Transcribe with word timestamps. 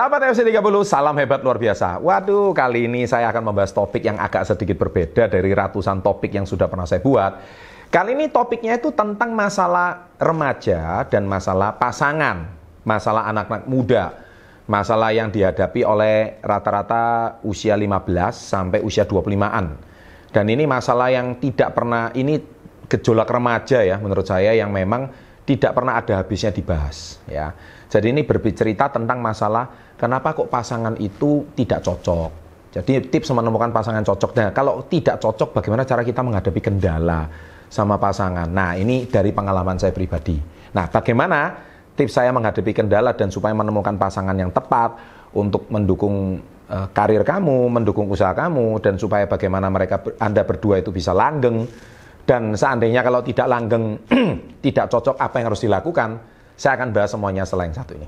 Sahabat 0.00 0.32
FC 0.32 0.48
30, 0.48 0.64
salam 0.88 1.12
hebat 1.20 1.44
luar 1.44 1.60
biasa. 1.60 2.00
Waduh, 2.00 2.56
kali 2.56 2.88
ini 2.88 3.04
saya 3.04 3.28
akan 3.28 3.52
membahas 3.52 3.68
topik 3.68 4.00
yang 4.00 4.16
agak 4.16 4.48
sedikit 4.48 4.80
berbeda 4.80 5.28
dari 5.28 5.52
ratusan 5.52 6.00
topik 6.00 6.32
yang 6.32 6.48
sudah 6.48 6.72
pernah 6.72 6.88
saya 6.88 7.04
buat. 7.04 7.36
Kali 7.92 8.16
ini 8.16 8.32
topiknya 8.32 8.80
itu 8.80 8.96
tentang 8.96 9.36
masalah 9.36 10.08
remaja 10.16 11.04
dan 11.04 11.28
masalah 11.28 11.76
pasangan, 11.76 12.48
masalah 12.80 13.28
anak-anak 13.28 13.68
muda, 13.68 14.16
masalah 14.64 15.12
yang 15.12 15.28
dihadapi 15.28 15.84
oleh 15.84 16.40
rata-rata 16.40 17.36
usia 17.44 17.76
15 17.76 18.00
sampai 18.32 18.80
usia 18.80 19.04
25-an. 19.04 19.76
Dan 20.32 20.48
ini 20.48 20.64
masalah 20.64 21.12
yang 21.12 21.36
tidak 21.36 21.76
pernah, 21.76 22.08
ini 22.16 22.40
gejolak 22.88 23.28
remaja 23.28 23.84
ya 23.84 24.00
menurut 24.00 24.24
saya 24.24 24.56
yang 24.56 24.72
memang 24.72 25.12
tidak 25.50 25.74
pernah 25.74 25.98
ada 25.98 26.22
habisnya 26.22 26.54
dibahas 26.54 27.18
ya. 27.26 27.50
Jadi 27.90 28.14
ini 28.14 28.22
berbicara 28.22 28.86
tentang 28.86 29.18
masalah 29.18 29.66
kenapa 29.98 30.30
kok 30.30 30.46
pasangan 30.46 30.94
itu 31.02 31.50
tidak 31.58 31.82
cocok. 31.82 32.30
Jadi 32.70 33.10
tips 33.10 33.34
menemukan 33.34 33.74
pasangan 33.74 34.06
cocok. 34.06 34.30
Nah, 34.38 34.54
kalau 34.54 34.86
tidak 34.86 35.18
cocok 35.18 35.58
bagaimana 35.58 35.82
cara 35.82 36.06
kita 36.06 36.22
menghadapi 36.22 36.60
kendala 36.62 37.26
sama 37.66 37.98
pasangan. 37.98 38.46
Nah, 38.46 38.78
ini 38.78 39.10
dari 39.10 39.34
pengalaman 39.34 39.74
saya 39.74 39.90
pribadi. 39.90 40.38
Nah, 40.70 40.86
bagaimana 40.86 41.50
tips 41.98 42.14
saya 42.14 42.30
menghadapi 42.30 42.70
kendala 42.70 43.10
dan 43.18 43.34
supaya 43.34 43.50
menemukan 43.50 43.98
pasangan 43.98 44.38
yang 44.38 44.54
tepat 44.54 44.94
untuk 45.34 45.66
mendukung 45.66 46.38
uh, 46.70 46.86
karir 46.94 47.26
kamu, 47.26 47.66
mendukung 47.74 48.06
usaha 48.06 48.30
kamu 48.30 48.78
dan 48.78 48.94
supaya 49.02 49.26
bagaimana 49.26 49.66
mereka 49.66 49.98
Anda 50.22 50.46
berdua 50.46 50.78
itu 50.78 50.94
bisa 50.94 51.10
langgeng 51.10 51.66
dan 52.30 52.54
seandainya 52.54 53.02
kalau 53.02 53.26
tidak 53.26 53.50
langgeng, 53.50 54.06
tidak 54.64 54.86
cocok 54.86 55.18
apa 55.18 55.34
yang 55.42 55.50
harus 55.50 55.66
dilakukan, 55.66 56.22
saya 56.54 56.78
akan 56.78 56.94
bahas 56.94 57.10
semuanya 57.10 57.42
selain 57.42 57.74
satu 57.74 57.98
ini. 57.98 58.06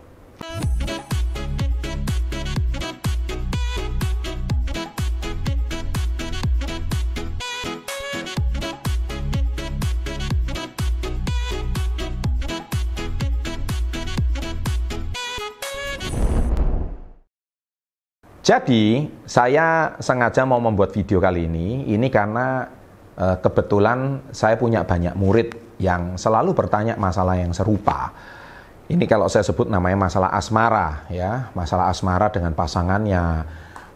Jadi, 18.42 19.06
saya 19.26 19.98
sengaja 19.98 20.46
mau 20.46 20.62
membuat 20.62 20.94
video 20.94 21.18
kali 21.18 21.46
ini, 21.50 21.90
ini 21.90 22.06
karena 22.10 22.81
kebetulan 23.16 24.24
saya 24.32 24.56
punya 24.56 24.82
banyak 24.88 25.12
murid 25.14 25.76
yang 25.82 26.16
selalu 26.16 26.54
bertanya 26.56 26.94
masalah 26.96 27.36
yang 27.36 27.52
serupa. 27.52 28.14
Ini 28.92 29.04
kalau 29.08 29.30
saya 29.30 29.46
sebut 29.46 29.72
namanya 29.72 30.08
masalah 30.08 30.30
asmara 30.34 31.06
ya, 31.08 31.48
masalah 31.56 31.88
asmara 31.88 32.28
dengan 32.28 32.52
pasangannya. 32.52 33.46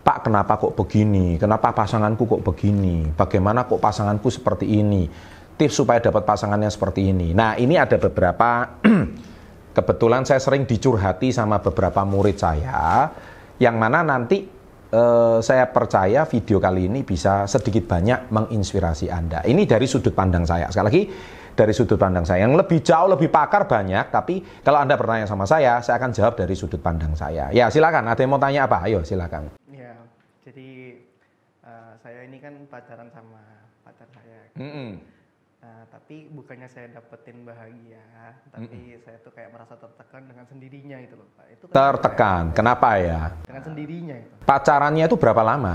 Pak, 0.06 0.30
kenapa 0.30 0.54
kok 0.62 0.78
begini? 0.78 1.34
Kenapa 1.34 1.74
pasanganku 1.74 2.30
kok 2.30 2.42
begini? 2.46 3.10
Bagaimana 3.10 3.66
kok 3.66 3.82
pasanganku 3.82 4.30
seperti 4.30 4.78
ini? 4.78 5.10
Tips 5.58 5.82
supaya 5.82 5.98
dapat 5.98 6.22
pasangan 6.22 6.60
yang 6.62 6.70
seperti 6.70 7.10
ini. 7.10 7.34
Nah, 7.34 7.58
ini 7.58 7.74
ada 7.74 7.98
beberapa 7.98 8.78
kebetulan 9.76 10.22
saya 10.22 10.38
sering 10.38 10.62
dicurhati 10.62 11.34
sama 11.34 11.58
beberapa 11.58 12.06
murid 12.06 12.38
saya 12.38 13.10
yang 13.58 13.76
mana 13.76 14.06
nanti 14.06 14.55
eh, 14.96 15.38
saya 15.44 15.68
percaya 15.68 16.24
video 16.24 16.56
kali 16.56 16.88
ini 16.88 17.04
bisa 17.04 17.44
sedikit 17.44 17.84
banyak 17.84 18.32
menginspirasi 18.32 19.12
Anda. 19.12 19.44
Ini 19.44 19.68
dari 19.68 19.84
sudut 19.84 20.16
pandang 20.16 20.48
saya. 20.48 20.72
Sekali 20.72 20.86
lagi, 20.88 21.02
dari 21.56 21.72
sudut 21.72 21.96
pandang 21.96 22.24
saya. 22.24 22.44
Yang 22.44 22.64
lebih 22.64 22.78
jauh, 22.84 23.08
lebih 23.08 23.28
pakar 23.32 23.64
banyak, 23.64 24.12
tapi 24.12 24.44
kalau 24.60 24.80
Anda 24.80 24.94
bertanya 24.96 25.24
sama 25.24 25.48
saya, 25.48 25.80
saya 25.80 25.96
akan 25.96 26.12
jawab 26.12 26.36
dari 26.36 26.52
sudut 26.56 26.80
pandang 26.80 27.16
saya. 27.16 27.48
Ya, 27.52 27.72
silakan. 27.72 28.08
Ada 28.12 28.24
yang 28.24 28.32
mau 28.36 28.40
tanya 28.40 28.68
apa? 28.68 28.84
Ayo, 28.84 29.00
silakan. 29.04 29.56
Ya, 29.72 29.96
jadi 30.44 31.00
uh, 31.64 31.92
saya 32.04 32.28
ini 32.28 32.36
kan 32.40 32.52
pacaran 32.68 33.08
sama 33.12 33.40
pacar 33.82 34.08
saya. 34.12 34.38
Mm 34.60 34.70
-mm. 34.72 34.90
Nah, 35.56 35.82
tapi 35.88 36.28
bukannya 36.28 36.68
saya 36.68 36.92
dapetin 36.92 37.42
bahagia, 37.42 38.04
tapi 38.52 38.68
mm 38.68 39.02
saya 39.02 39.16
tuh 39.24 39.32
kayak 39.32 39.50
merasa 39.56 39.74
tertekan 39.80 40.28
dengan 40.28 40.44
sendirinya 40.44 40.98
itu 41.00 41.14
loh 41.16 41.28
Pak. 41.32 41.46
Itu 41.48 41.64
tertekan, 41.72 42.52
saya, 42.52 42.56
kenapa 42.56 42.88
ya? 43.00 43.20
Dengan 43.48 43.62
sendirinya 43.64 44.14
itu. 44.20 44.34
Pacarannya 44.44 45.04
itu 45.08 45.16
berapa 45.16 45.42
lama? 45.42 45.74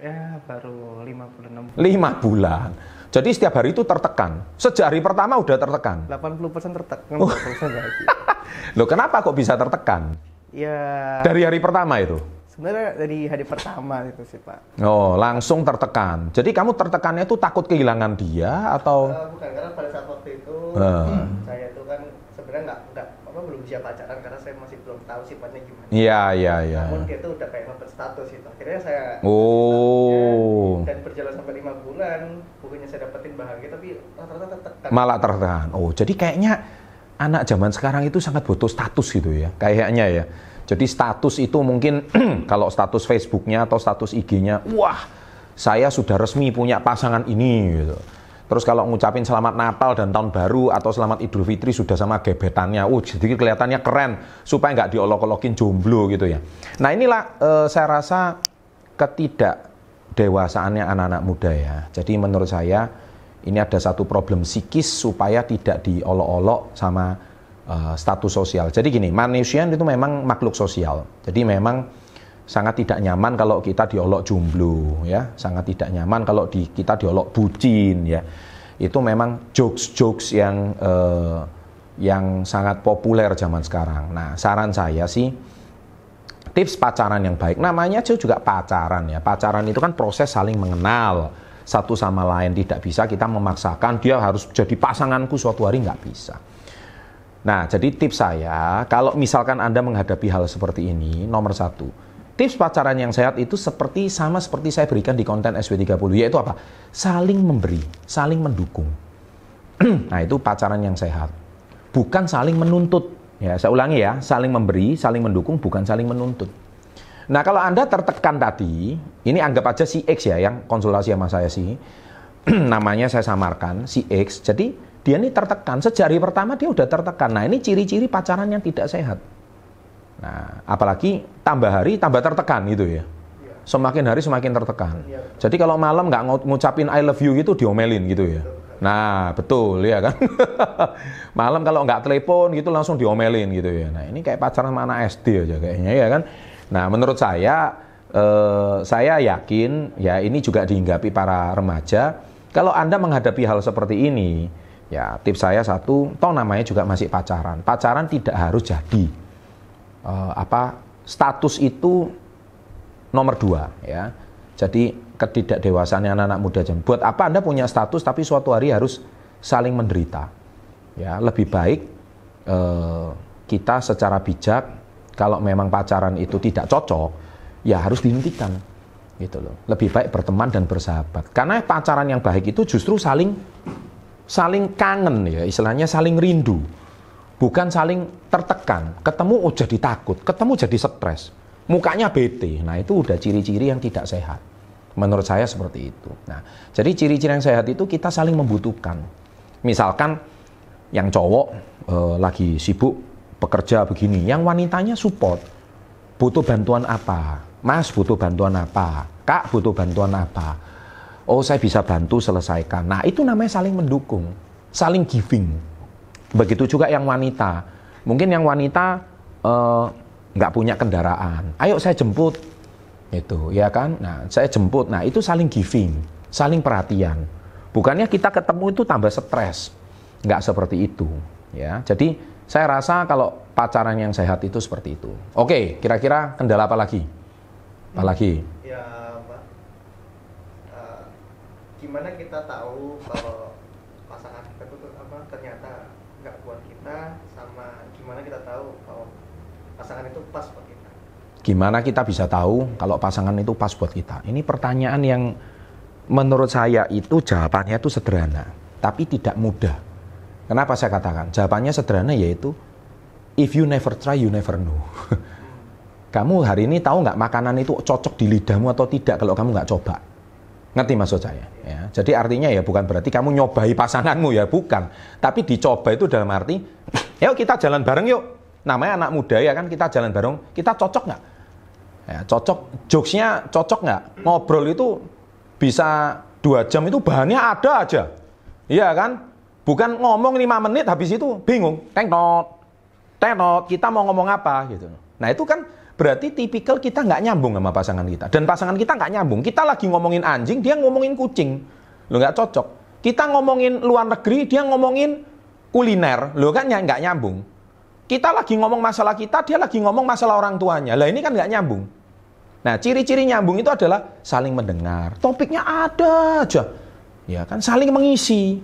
Ya 0.00 0.40
baru 0.48 1.04
lima 1.04 1.28
bulan. 1.28 1.50
Lima 1.76 2.10
bulan. 2.16 2.68
Jadi 3.10 3.28
setiap 3.36 3.60
hari 3.60 3.76
itu 3.76 3.84
tertekan. 3.84 4.40
Sejak 4.56 4.88
hari 4.88 5.04
pertama 5.04 5.36
udah 5.36 5.56
tertekan. 5.60 6.08
80% 6.08 6.78
tertekan, 6.80 7.16
oh. 7.20 7.28
bahagia. 7.28 8.06
Loh 8.78 8.86
kenapa 8.88 9.20
kok 9.20 9.36
bisa 9.36 9.58
tertekan? 9.58 10.16
Ya. 10.54 11.20
Dari 11.20 11.44
hari 11.44 11.60
pertama 11.60 12.00
itu? 12.00 12.39
Sebenarnya 12.60 12.92
dari 12.92 13.24
hari 13.24 13.44
pertama 13.48 14.04
itu 14.04 14.20
sih 14.28 14.36
Pak. 14.36 14.84
Oh, 14.84 15.16
langsung 15.16 15.64
tertekan. 15.64 16.28
Jadi 16.28 16.52
kamu 16.52 16.76
tertekannya 16.76 17.24
itu 17.24 17.40
takut 17.40 17.64
kehilangan 17.64 18.20
dia 18.20 18.76
atau? 18.76 19.08
Uh, 19.08 19.32
bukan, 19.32 19.48
karena 19.48 19.72
pada 19.72 19.88
saat 19.88 20.04
waktu 20.04 20.44
itu 20.44 20.76
uh. 20.76 21.24
saya 21.40 21.72
itu 21.72 21.80
kan 21.88 22.04
sebenarnya 22.36 22.62
nggak 22.68 22.80
nggak 22.92 23.06
apa 23.32 23.38
belum 23.48 23.62
siap 23.64 23.80
pacaran 23.80 24.18
karena 24.20 24.38
saya 24.44 24.54
masih 24.60 24.76
belum 24.84 25.00
tahu 25.08 25.20
sifatnya 25.24 25.60
gimana. 25.64 25.88
Iya 25.88 26.22
iya 26.36 26.54
iya. 26.68 26.82
Namun 26.84 27.08
itu 27.08 27.28
udah 27.32 27.48
kayak 27.48 27.64
ngupet 27.64 27.88
status 27.96 28.28
itu. 28.28 28.44
Akhirnya 28.52 28.78
saya. 28.84 29.02
Oh. 29.24 30.84
Dan 30.84 30.98
berjalan 31.00 31.32
sampai 31.32 31.54
lima 31.56 31.72
bulan, 31.80 32.20
bukannya 32.60 32.88
saya 32.92 33.08
dapetin 33.08 33.40
bahagia 33.40 33.68
tapi 33.72 33.88
rata-rata 34.20 34.56
tertekan. 34.60 34.90
Malah 34.92 35.16
tertekan. 35.16 35.66
Oh, 35.72 35.96
jadi 35.96 36.12
kayaknya 36.12 36.60
anak 37.16 37.48
zaman 37.48 37.72
sekarang 37.72 38.04
itu 38.04 38.20
sangat 38.20 38.44
butuh 38.44 38.68
status 38.68 39.16
gitu 39.16 39.32
ya, 39.32 39.48
kayaknya 39.56 40.04
ya. 40.12 40.24
Jadi 40.70 40.86
status 40.86 41.42
itu 41.42 41.58
mungkin 41.66 42.06
kalau 42.50 42.70
status 42.70 43.02
Facebooknya 43.02 43.66
atau 43.66 43.82
status 43.82 44.14
IG-nya, 44.14 44.62
wah 44.70 45.02
saya 45.58 45.90
sudah 45.90 46.14
resmi 46.14 46.54
punya 46.54 46.78
pasangan 46.78 47.26
ini 47.26 47.74
gitu. 47.74 47.98
Terus 48.50 48.66
kalau 48.66 48.82
ngucapin 48.86 49.22
selamat 49.22 49.54
Natal 49.54 49.94
dan 49.94 50.10
Tahun 50.10 50.30
Baru 50.30 50.74
atau 50.74 50.90
selamat 50.90 51.22
Idul 51.22 51.46
Fitri 51.46 51.70
sudah 51.70 51.94
sama 51.94 52.18
gebetannya, 52.18 52.82
uh 52.82 53.02
jadi 53.02 53.38
kelihatannya 53.38 53.78
keren 53.78 54.18
supaya 54.42 54.74
nggak 54.74 54.98
diolok-olokin 54.98 55.54
jomblo 55.54 56.10
gitu 56.10 56.26
ya. 56.26 56.42
Nah 56.82 56.90
inilah 56.90 57.38
uh, 57.38 57.66
saya 57.70 57.86
rasa 58.02 58.42
ketidakdewasaannya 58.98 60.82
anak-anak 60.82 61.22
muda 61.22 61.50
ya. 61.54 61.76
Jadi 61.94 62.18
menurut 62.18 62.50
saya 62.50 62.90
ini 63.46 63.58
ada 63.62 63.78
satu 63.78 64.02
problem 64.02 64.42
psikis 64.42 64.86
supaya 64.86 65.46
tidak 65.46 65.86
diolok-olok 65.86 66.74
sama 66.74 67.29
uh, 67.70 67.94
status 67.94 68.32
sosial. 68.34 68.74
Jadi 68.74 68.90
gini, 68.90 69.08
manusia 69.14 69.62
itu 69.62 69.86
memang 69.86 70.26
makhluk 70.26 70.58
sosial. 70.58 71.06
Jadi 71.22 71.46
memang 71.46 71.86
sangat 72.50 72.82
tidak 72.82 72.98
nyaman 72.98 73.38
kalau 73.38 73.62
kita 73.62 73.86
diolok 73.86 74.26
jomblo 74.26 75.06
ya, 75.06 75.30
sangat 75.38 75.70
tidak 75.70 75.94
nyaman 75.94 76.26
kalau 76.26 76.50
di, 76.50 76.66
kita 76.66 76.98
diolok 76.98 77.30
bucin 77.30 78.02
ya. 78.02 78.20
Itu 78.80 78.98
memang 78.98 79.54
jokes-jokes 79.54 80.34
yang 80.34 80.74
uh, 80.82 81.46
yang 82.00 82.42
sangat 82.48 82.80
populer 82.82 83.30
zaman 83.36 83.62
sekarang. 83.62 84.10
Nah, 84.10 84.34
saran 84.34 84.72
saya 84.72 85.04
sih 85.04 85.28
tips 86.50 86.80
pacaran 86.80 87.22
yang 87.22 87.36
baik. 87.36 87.60
Namanya 87.60 88.00
juga 88.02 88.40
pacaran 88.40 89.06
ya. 89.06 89.20
Pacaran 89.20 89.62
itu 89.68 89.78
kan 89.78 89.92
proses 89.94 90.32
saling 90.32 90.56
mengenal 90.56 91.30
satu 91.62 91.92
sama 91.92 92.24
lain. 92.24 92.56
Tidak 92.56 92.80
bisa 92.80 93.04
kita 93.04 93.28
memaksakan 93.28 94.00
dia 94.00 94.16
harus 94.16 94.48
jadi 94.50 94.74
pasanganku 94.74 95.36
suatu 95.36 95.68
hari 95.68 95.84
nggak 95.84 96.00
bisa. 96.00 96.34
Nah, 97.40 97.64
jadi 97.64 97.88
tips 97.88 98.20
saya, 98.20 98.84
kalau 98.84 99.16
misalkan 99.16 99.64
Anda 99.64 99.80
menghadapi 99.80 100.28
hal 100.28 100.44
seperti 100.44 100.92
ini, 100.92 101.24
nomor 101.24 101.56
satu, 101.56 101.88
tips 102.36 102.60
pacaran 102.60 102.92
yang 103.00 103.16
sehat 103.16 103.40
itu 103.40 103.56
seperti 103.56 104.12
sama 104.12 104.44
seperti 104.44 104.68
saya 104.68 104.84
berikan 104.84 105.16
di 105.16 105.24
konten 105.24 105.56
SW30, 105.56 105.96
yaitu 106.20 106.36
apa? 106.36 106.52
Saling 106.92 107.40
memberi, 107.40 107.80
saling 108.04 108.44
mendukung. 108.44 108.88
nah, 110.12 110.20
itu 110.20 110.36
pacaran 110.36 110.84
yang 110.84 110.92
sehat. 110.92 111.32
Bukan 111.96 112.28
saling 112.28 112.60
menuntut. 112.60 113.16
Ya, 113.40 113.56
saya 113.56 113.72
ulangi 113.72 114.04
ya, 114.04 114.20
saling 114.20 114.52
memberi, 114.52 115.00
saling 115.00 115.24
mendukung, 115.24 115.56
bukan 115.56 115.80
saling 115.88 116.04
menuntut. 116.04 116.52
Nah, 117.32 117.40
kalau 117.40 117.64
Anda 117.64 117.88
tertekan 117.88 118.36
tadi, 118.36 119.00
ini 119.00 119.38
anggap 119.40 119.72
aja 119.72 119.88
si 119.88 120.04
X 120.04 120.28
ya, 120.28 120.36
yang 120.36 120.68
konsultasi 120.68 121.16
sama 121.16 121.32
saya 121.32 121.48
sih. 121.48 121.72
namanya 122.72 123.08
saya 123.08 123.24
samarkan, 123.24 123.84
si 123.88 124.04
X. 124.08 124.44
Jadi, 124.44 124.72
dia 125.00 125.16
ini 125.16 125.32
tertekan. 125.32 125.80
Sejak 125.80 126.12
hari 126.12 126.20
pertama 126.20 126.56
dia 126.60 126.68
udah 126.68 126.84
tertekan. 126.84 127.32
Nah 127.32 127.48
ini 127.48 127.60
ciri-ciri 127.60 128.06
pacaran 128.06 128.48
yang 128.52 128.60
tidak 128.60 128.86
sehat. 128.88 129.18
Nah 130.20 130.60
apalagi 130.68 131.24
tambah 131.40 131.72
hari 131.72 131.96
tambah 131.96 132.20
tertekan 132.20 132.68
gitu 132.68 132.84
ya. 132.84 133.04
Semakin 133.64 134.04
hari 134.04 134.20
semakin 134.20 134.50
tertekan. 134.52 134.96
Jadi 135.40 135.56
kalau 135.56 135.80
malam 135.80 136.12
nggak 136.12 136.44
ngucapin 136.44 136.88
I 136.92 137.00
love 137.00 137.20
you 137.20 137.32
gitu 137.36 137.56
diomelin 137.56 138.04
gitu 138.12 138.28
ya. 138.28 138.42
Nah 138.80 139.32
betul 139.32 139.84
ya 139.84 140.04
kan. 140.04 140.16
malam 141.40 141.64
kalau 141.64 141.84
nggak 141.84 142.04
telepon 142.04 142.52
gitu 142.56 142.68
langsung 142.68 143.00
diomelin 143.00 143.48
gitu 143.56 143.70
ya. 143.72 143.88
Nah 143.88 144.04
ini 144.08 144.20
kayak 144.20 144.40
pacaran 144.40 144.72
mana 144.72 145.04
SD 145.08 145.48
aja 145.48 145.56
kayaknya 145.56 145.92
ya 145.96 146.06
kan. 146.12 146.22
Nah 146.72 146.84
menurut 146.92 147.16
saya 147.16 147.72
eh, 148.12 148.76
saya 148.84 149.16
yakin 149.22 149.96
ya 149.96 150.20
ini 150.20 150.44
juga 150.44 150.68
dihinggapi 150.68 151.08
para 151.08 151.56
remaja. 151.56 152.20
Kalau 152.50 152.74
Anda 152.74 152.98
menghadapi 152.98 153.46
hal 153.46 153.62
seperti 153.62 154.10
ini, 154.10 154.50
Ya, 154.90 155.22
tips 155.22 155.46
saya 155.46 155.62
satu, 155.62 156.10
toh 156.18 156.32
namanya 156.34 156.66
juga 156.66 156.82
masih 156.82 157.06
pacaran. 157.06 157.62
Pacaran 157.62 158.10
tidak 158.10 158.34
harus 158.34 158.66
jadi 158.66 159.06
uh, 160.02 160.34
apa 160.34 160.82
status 161.06 161.62
itu 161.62 162.10
nomor 163.14 163.38
dua 163.38 163.70
ya. 163.86 164.10
Jadi 164.58 164.92
ketidakdewasaan 165.20 166.08
anak-anak 166.10 166.40
muda 166.40 166.60
jam. 166.64 166.80
Buat 166.80 167.04
apa 167.04 167.28
Anda 167.28 167.44
punya 167.44 167.68
status 167.68 168.00
tapi 168.00 168.24
suatu 168.24 168.56
hari 168.56 168.72
harus 168.72 169.00
saling 169.40 169.72
menderita? 169.76 170.32
Ya, 170.96 171.16
lebih 171.16 171.48
baik 171.48 171.80
eh, 172.44 173.08
kita 173.48 173.80
secara 173.80 174.20
bijak 174.20 174.68
kalau 175.16 175.40
memang 175.40 175.68
pacaran 175.68 176.16
itu 176.16 176.40
tidak 176.40 176.68
cocok, 176.68 177.10
ya 177.64 177.84
harus 177.84 178.00
dihentikan. 178.00 178.52
Gitu 179.20 179.36
loh. 179.36 179.52
Lebih 179.68 179.92
baik 179.92 180.08
berteman 180.08 180.48
dan 180.48 180.64
bersahabat. 180.64 181.28
Karena 181.36 181.60
pacaran 181.60 182.08
yang 182.08 182.24
baik 182.24 182.56
itu 182.56 182.64
justru 182.64 182.96
saling 182.96 183.36
saling 184.30 184.78
kangen 184.78 185.26
ya, 185.26 185.42
istilahnya 185.42 185.90
saling 185.90 186.14
rindu. 186.14 186.62
Bukan 187.40 187.66
saling 187.66 188.30
tertekan. 188.30 188.94
Ketemu 189.02 189.34
oh 189.42 189.50
jadi 189.50 189.76
takut, 189.82 190.22
ketemu 190.22 190.52
jadi 190.54 190.76
stres. 190.78 191.34
Mukanya 191.66 192.14
bete. 192.14 192.62
Nah, 192.62 192.78
itu 192.78 193.02
udah 193.02 193.18
ciri-ciri 193.18 193.74
yang 193.74 193.82
tidak 193.82 194.06
sehat. 194.06 194.38
Menurut 194.94 195.26
saya 195.26 195.48
seperti 195.48 195.90
itu. 195.90 196.10
Nah, 196.30 196.44
jadi 196.70 196.90
ciri-ciri 196.94 197.32
yang 197.34 197.42
sehat 197.42 197.66
itu 197.66 197.88
kita 197.90 198.12
saling 198.12 198.36
membutuhkan. 198.36 199.02
Misalkan 199.66 200.20
yang 200.90 201.08
cowok 201.08 201.46
e, 201.86 201.96
lagi 202.18 202.48
sibuk 202.58 202.98
bekerja 203.40 203.88
begini, 203.88 204.26
yang 204.26 204.44
wanitanya 204.44 204.98
support. 204.98 205.40
Butuh 206.20 206.44
bantuan 206.44 206.84
apa? 206.84 207.40
Mas 207.64 207.88
butuh 207.88 208.18
bantuan 208.18 208.52
apa? 208.52 209.08
Kak 209.24 209.48
butuh 209.48 209.72
bantuan 209.72 210.12
apa? 210.12 210.69
Oh, 211.28 211.44
saya 211.44 211.60
bisa 211.60 211.84
bantu 211.84 212.20
selesaikan. 212.22 212.86
Nah, 212.88 213.00
itu 213.04 213.20
namanya 213.20 213.60
saling 213.60 213.76
mendukung, 213.76 214.32
saling 214.72 215.04
giving. 215.04 215.52
Begitu 216.30 216.78
juga 216.78 216.86
yang 216.86 217.04
wanita. 217.04 217.66
Mungkin 218.06 218.30
yang 218.30 218.46
wanita 218.46 219.02
e, 219.42 219.52
nggak 220.34 220.52
punya 220.54 220.74
kendaraan. 220.78 221.54
Ayo 221.58 221.76
saya 221.82 221.92
jemput. 221.92 222.38
Itu 223.10 223.50
ya 223.50 223.66
kan? 223.68 223.98
Nah 223.98 224.30
saya 224.30 224.46
jemput. 224.46 224.86
Nah 224.86 225.02
itu 225.02 225.18
saling 225.18 225.50
giving 225.50 225.98
saling 226.30 226.62
perhatian. 226.62 227.26
Bukannya 227.74 228.06
kita 228.06 228.30
ketemu 228.30 228.70
itu 228.70 228.82
tambah 228.86 229.10
stres. 229.10 229.74
Nggak 230.22 230.40
seperti 230.46 230.76
itu 230.86 231.10
ya. 231.50 231.82
Jadi 231.82 232.14
saya 232.46 232.78
rasa 232.78 233.06
kalau 233.06 233.34
pacaran 233.54 233.98
yang 233.98 234.14
sehat 234.14 234.42
itu 234.46 234.62
seperti 234.62 234.94
itu. 234.94 235.10
Oke 235.34 235.82
kira-kira 235.82 236.38
kendala 236.38 236.70
apa 236.70 236.78
lagi? 236.78 237.02
Apa 237.94 238.14
lagi? 238.14 238.38
Ya 238.62 238.78
uh, 238.78 238.99
gimana 241.90 242.14
kita 242.14 242.38
tahu 242.46 243.02
kalau 243.02 243.50
pasangan 244.06 244.46
kita 244.46 244.62
itu 244.62 244.86
apa 244.94 245.16
ternyata 245.26 245.90
nggak 246.22 246.36
buat 246.46 246.62
kita 246.70 247.18
sama 247.34 247.82
gimana 247.98 248.22
kita 248.22 248.38
tahu 248.46 248.78
kalau 248.86 249.10
pasangan 249.74 250.06
itu 250.06 250.22
pas 250.30 250.46
buat 250.54 250.66
kita 250.70 250.90
Gimana 251.40 251.80
kita 251.80 252.04
bisa 252.04 252.28
tahu 252.28 252.76
kalau 252.76 253.00
pasangan 253.00 253.32
itu 253.40 253.56
pas 253.56 253.72
buat 253.72 253.88
kita? 253.88 254.20
Ini 254.28 254.44
pertanyaan 254.44 255.00
yang 255.00 255.32
menurut 256.12 256.52
saya 256.52 256.84
itu 256.92 257.24
jawabannya 257.24 257.80
itu 257.80 257.88
sederhana, 257.88 258.44
tapi 258.76 259.08
tidak 259.08 259.40
mudah. 259.40 259.72
Kenapa 260.44 260.76
saya 260.76 260.92
katakan? 260.92 261.32
Jawabannya 261.32 261.72
sederhana 261.72 262.12
yaitu 262.12 262.52
if 263.40 263.56
you 263.56 263.64
never 263.64 263.96
try, 263.96 264.20
you 264.20 264.28
never 264.28 264.60
know. 264.60 264.84
kamu 266.14 266.44
hari 266.44 266.68
ini 266.68 266.76
tahu 266.84 267.08
nggak 267.08 267.16
makanan 267.16 267.56
itu 267.56 267.72
cocok 267.72 268.20
di 268.20 268.36
lidahmu 268.36 268.68
atau 268.68 268.84
tidak 268.84 269.16
kalau 269.16 269.32
kamu 269.32 269.56
nggak 269.56 269.70
coba? 269.72 270.09
Ngerti 270.70 270.94
maksud 270.94 271.18
saya? 271.18 271.46
Ya. 271.66 271.90
Jadi 271.90 272.14
artinya 272.14 272.46
ya 272.46 272.62
bukan 272.62 272.86
berarti 272.86 273.10
kamu 273.10 273.34
nyobai 273.34 273.74
pasanganmu 273.74 274.30
ya, 274.30 274.46
bukan. 274.46 274.86
Tapi 275.18 275.42
dicoba 275.42 275.90
itu 275.90 276.06
dalam 276.06 276.30
arti, 276.30 276.62
yuk 277.18 277.34
kita 277.34 277.58
jalan 277.58 277.82
bareng 277.82 278.06
yuk. 278.06 278.22
Namanya 278.62 279.02
anak 279.02 279.10
muda 279.10 279.40
ya 279.40 279.50
kan, 279.56 279.66
kita 279.66 279.90
jalan 279.90 280.14
bareng, 280.14 280.54
kita 280.54 280.76
cocok 280.78 281.04
nggak? 281.10 281.20
Ya, 282.06 282.20
cocok, 282.22 282.58
jokesnya 282.86 283.28
cocok 283.50 283.80
nggak? 283.82 284.02
Ngobrol 284.22 284.66
itu 284.70 285.00
bisa 285.58 286.20
dua 286.38 286.62
jam 286.70 286.86
itu 286.86 287.02
bahannya 287.02 287.38
ada 287.38 287.72
aja. 287.82 288.02
Iya 288.70 288.94
kan? 288.94 289.26
Bukan 289.66 289.98
ngomong 289.98 290.38
lima 290.38 290.62
menit 290.62 290.86
habis 290.86 291.10
itu 291.10 291.38
bingung. 291.42 291.82
Tengnot, 291.90 292.62
tengnot, 293.18 293.66
kita 293.66 293.90
mau 293.90 294.06
ngomong 294.06 294.30
apa 294.30 294.70
gitu. 294.70 294.86
Nah 295.18 295.28
itu 295.34 295.42
kan 295.42 295.66
berarti 296.00 296.32
tipikal 296.32 296.80
kita 296.80 297.04
nggak 297.04 297.28
nyambung 297.28 297.60
sama 297.60 297.76
pasangan 297.76 298.08
kita. 298.08 298.32
Dan 298.32 298.48
pasangan 298.48 298.72
kita 298.72 298.96
nggak 298.96 299.20
nyambung. 299.20 299.44
Kita 299.44 299.68
lagi 299.68 299.84
ngomongin 299.84 300.24
anjing, 300.24 300.64
dia 300.64 300.80
ngomongin 300.80 301.12
kucing. 301.12 301.60
Lo 302.08 302.16
nggak 302.16 302.32
cocok. 302.32 302.66
Kita 303.04 303.28
ngomongin 303.28 303.84
luar 303.84 304.08
negeri, 304.08 304.48
dia 304.48 304.64
ngomongin 304.64 305.20
kuliner. 305.68 306.32
Lo 306.40 306.56
kan 306.56 306.72
nggak 306.72 307.04
nyambung. 307.04 307.44
Kita 308.08 308.32
lagi 308.32 308.56
ngomong 308.56 308.80
masalah 308.80 309.12
kita, 309.12 309.44
dia 309.44 309.60
lagi 309.60 309.76
ngomong 309.76 310.08
masalah 310.08 310.40
orang 310.40 310.56
tuanya. 310.56 310.96
Lah 310.96 311.04
ini 311.04 311.20
kan 311.20 311.36
nggak 311.36 311.52
nyambung. 311.52 311.84
Nah, 312.60 312.74
ciri-ciri 312.80 313.28
nyambung 313.28 313.60
itu 313.60 313.68
adalah 313.68 314.20
saling 314.24 314.56
mendengar. 314.56 315.20
Topiknya 315.20 315.64
ada 315.64 316.44
aja. 316.44 316.64
Ya 317.28 317.44
kan, 317.44 317.60
saling 317.60 317.92
mengisi. 317.92 318.56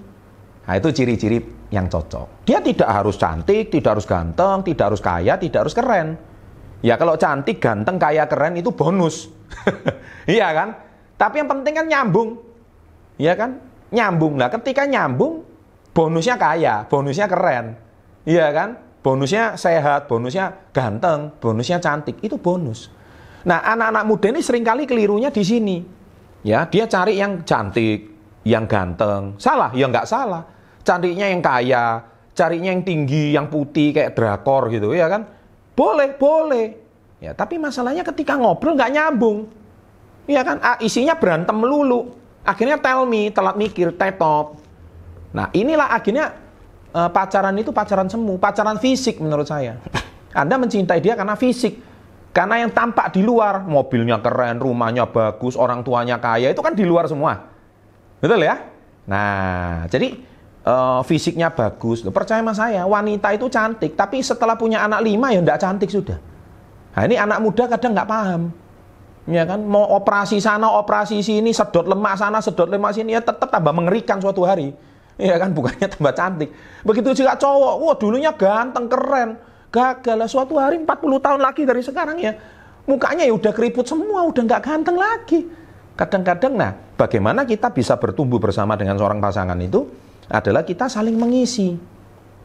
Nah, 0.67 0.75
itu 0.77 0.89
ciri-ciri 0.91 1.39
yang 1.71 1.87
cocok. 1.87 2.49
Dia 2.49 2.61
tidak 2.65 2.89
harus 2.89 3.17
cantik, 3.17 3.73
tidak 3.73 4.01
harus 4.01 4.07
ganteng, 4.09 4.67
tidak 4.67 4.85
harus 4.93 5.01
kaya, 5.01 5.39
tidak 5.41 5.69
harus 5.69 5.75
keren. 5.77 6.09
Ya 6.87 6.95
kalau 6.95 7.19
cantik, 7.19 7.59
ganteng, 7.59 7.99
kaya, 7.99 8.31
keren 8.31 8.55
itu 8.55 8.71
bonus. 8.71 9.27
iya 10.31 10.55
kan? 10.55 10.79
Tapi 11.19 11.43
yang 11.43 11.51
penting 11.51 11.75
kan 11.75 11.87
nyambung. 11.91 12.39
Iya 13.19 13.35
kan? 13.35 13.59
Nyambung. 13.91 14.39
Nah, 14.39 14.47
ketika 14.55 14.87
nyambung, 14.87 15.43
bonusnya 15.91 16.39
kaya, 16.39 16.87
bonusnya 16.87 17.27
keren. 17.27 17.75
Iya 18.23 18.55
kan? 18.55 18.79
Bonusnya 19.03 19.59
sehat, 19.59 20.07
bonusnya 20.07 20.71
ganteng, 20.71 21.35
bonusnya 21.43 21.83
cantik. 21.83 22.23
Itu 22.23 22.39
bonus. 22.39 22.87
Nah, 23.43 23.67
anak-anak 23.67 24.05
muda 24.07 24.27
ini 24.31 24.41
sering 24.47 24.63
kali 24.63 24.87
kelirunya 24.87 25.35
di 25.35 25.43
sini. 25.43 25.77
Ya, 26.47 26.71
dia 26.71 26.87
cari 26.87 27.19
yang 27.19 27.43
cantik, 27.43 28.15
yang 28.47 28.71
ganteng. 28.71 29.35
Salah? 29.43 29.75
Ya 29.75 29.91
nggak 29.91 30.07
salah. 30.07 30.47
Cantiknya 30.87 31.35
yang 31.35 31.43
kaya, 31.43 31.99
carinya 32.31 32.71
yang 32.71 32.87
tinggi, 32.87 33.35
yang 33.35 33.51
putih 33.51 33.91
kayak 33.91 34.15
drakor 34.15 34.71
gitu 34.71 34.95
ya 34.95 35.11
kan? 35.11 35.36
Boleh, 35.77 36.17
boleh. 36.17 36.67
Ya, 37.21 37.37
tapi 37.37 37.61
masalahnya 37.61 38.03
ketika 38.03 38.35
ngobrol 38.35 38.75
nggak 38.75 38.93
nyambung. 38.93 39.47
Ya 40.27 40.43
kan? 40.43 40.59
Ah, 40.65 40.81
isinya 40.81 41.15
berantem 41.15 41.55
melulu. 41.55 42.17
Akhirnya 42.43 42.81
tell 42.81 43.05
me, 43.05 43.29
telat 43.31 43.55
mikir, 43.55 43.93
tetop. 43.95 44.59
Nah, 45.37 45.53
inilah 45.53 45.93
akhirnya 45.93 46.33
uh, 46.97 47.11
pacaran 47.13 47.55
itu 47.61 47.71
pacaran 47.71 48.09
semu, 48.09 48.41
pacaran 48.41 48.81
fisik 48.81 49.21
menurut 49.21 49.45
saya. 49.45 49.77
Anda 50.33 50.57
mencintai 50.57 50.99
dia 51.05 51.13
karena 51.13 51.37
fisik. 51.37 51.79
Karena 52.33 52.61
yang 52.61 52.69
tampak 52.69 53.17
di 53.17 53.25
luar, 53.25 53.65
mobilnya 53.65 54.21
keren, 54.21 54.61
rumahnya 54.61 55.09
bagus, 55.09 55.57
orang 55.57 55.81
tuanya 55.81 56.21
kaya, 56.21 56.53
itu 56.53 56.61
kan 56.61 56.77
di 56.77 56.85
luar 56.85 57.09
semua. 57.09 57.49
Betul 58.21 58.45
ya? 58.45 58.61
Nah, 59.09 59.89
jadi 59.89 60.21
uh, 60.67 61.01
fisiknya 61.07 61.49
bagus. 61.55 62.03
Percaya 62.03 62.43
sama 62.43 62.53
saya, 62.53 62.83
wanita 62.85 63.31
itu 63.33 63.47
cantik, 63.47 63.95
tapi 63.95 64.21
setelah 64.21 64.59
punya 64.59 64.83
anak 64.83 65.01
lima 65.07 65.31
ya 65.31 65.41
enggak 65.41 65.63
cantik 65.63 65.89
sudah. 65.89 66.19
Nah, 66.93 67.03
ini 67.07 67.15
anak 67.15 67.39
muda 67.39 67.71
kadang 67.71 67.95
nggak 67.95 68.09
paham. 68.11 68.43
Ya 69.27 69.43
kan, 69.43 69.59
mau 69.63 69.83
operasi 69.95 70.39
sana, 70.39 70.71
operasi 70.71 71.19
sini, 71.19 71.51
sedot 71.51 71.87
lemak 71.87 72.15
sana, 72.15 72.39
sedot 72.39 72.71
lemak 72.71 72.95
sini, 72.95 73.15
ya 73.15 73.23
tetap 73.23 73.51
tambah 73.51 73.75
mengerikan 73.75 74.23
suatu 74.23 74.47
hari. 74.47 74.71
Ya 75.19 75.35
kan, 75.41 75.51
bukannya 75.55 75.89
tambah 75.95 76.15
cantik. 76.15 76.51
Begitu 76.83 77.25
juga 77.25 77.35
cowok, 77.35 77.75
wah 77.83 77.97
dulunya 77.99 78.31
ganteng, 78.35 78.87
keren 78.87 79.31
gagal 79.77 80.17
lah 80.17 80.29
suatu 80.31 80.57
hari 80.57 80.81
40 80.81 80.89
tahun 81.21 81.41
lagi 81.43 81.63
dari 81.69 81.83
sekarang 81.85 82.17
ya 82.17 82.33
mukanya 82.89 83.29
ya 83.29 83.35
udah 83.35 83.53
keriput 83.53 83.85
semua 83.85 84.25
udah 84.25 84.43
nggak 84.47 84.63
ganteng 84.65 84.97
lagi 84.97 85.45
kadang-kadang 85.99 86.55
nah 86.57 86.73
bagaimana 86.97 87.45
kita 87.45 87.69
bisa 87.75 87.99
bertumbuh 88.01 88.41
bersama 88.41 88.73
dengan 88.79 88.97
seorang 88.97 89.21
pasangan 89.21 89.59
itu 89.61 89.85
adalah 90.31 90.67
kita 90.67 90.91
saling 90.91 91.15
mengisi 91.15 91.79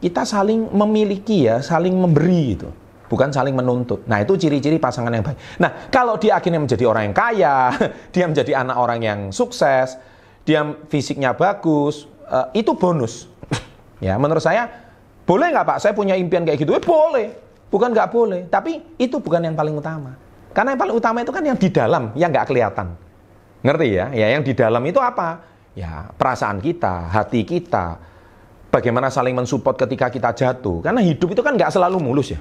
kita 0.02 0.26
saling 0.26 0.74
memiliki 0.74 1.46
ya 1.46 1.62
saling 1.62 1.94
memberi 1.94 2.58
itu 2.58 2.68
bukan 3.12 3.28
saling 3.28 3.52
menuntut. 3.52 4.08
Nah, 4.08 4.24
itu 4.24 4.40
ciri-ciri 4.40 4.80
pasangan 4.80 5.12
yang 5.12 5.20
baik. 5.20 5.36
Nah, 5.60 5.92
kalau 5.92 6.16
dia 6.16 6.40
akhirnya 6.40 6.56
menjadi 6.56 6.88
orang 6.88 7.12
yang 7.12 7.16
kaya, 7.16 7.76
dia 8.16 8.24
menjadi 8.24 8.64
anak 8.64 8.76
orang 8.80 9.00
yang 9.04 9.20
sukses, 9.28 10.00
dia 10.48 10.64
fisiknya 10.88 11.36
bagus, 11.36 12.08
uh, 12.32 12.48
itu 12.56 12.72
bonus. 12.72 13.28
ya, 14.06 14.16
menurut 14.16 14.40
saya 14.40 14.64
boleh 15.28 15.52
nggak 15.52 15.66
Pak? 15.68 15.78
Saya 15.84 15.92
punya 15.92 16.16
impian 16.16 16.48
kayak 16.48 16.64
gitu. 16.64 16.72
Eh, 16.72 16.80
boleh. 16.80 17.28
Bukan 17.68 17.92
nggak 17.92 18.08
boleh. 18.08 18.48
Tapi 18.48 18.96
itu 18.96 19.20
bukan 19.20 19.44
yang 19.44 19.52
paling 19.52 19.76
utama. 19.76 20.16
Karena 20.56 20.72
yang 20.72 20.80
paling 20.80 20.96
utama 20.96 21.20
itu 21.20 21.32
kan 21.36 21.44
yang 21.44 21.58
di 21.60 21.68
dalam, 21.68 22.16
yang 22.16 22.32
nggak 22.32 22.48
kelihatan. 22.48 22.96
Ngerti 23.60 23.88
ya? 23.92 24.06
Ya 24.16 24.26
yang 24.32 24.40
di 24.40 24.56
dalam 24.56 24.80
itu 24.88 24.98
apa? 24.98 25.51
Ya 25.72 26.12
perasaan 26.16 26.60
kita, 26.60 27.08
hati 27.08 27.48
kita. 27.48 27.96
Bagaimana 28.72 29.12
saling 29.12 29.36
mensupport 29.36 29.76
ketika 29.84 30.08
kita 30.08 30.30
jatuh. 30.32 30.80
Karena 30.80 31.00
hidup 31.04 31.32
itu 31.32 31.42
kan 31.44 31.56
nggak 31.56 31.72
selalu 31.72 32.00
mulus 32.00 32.32
ya. 32.32 32.40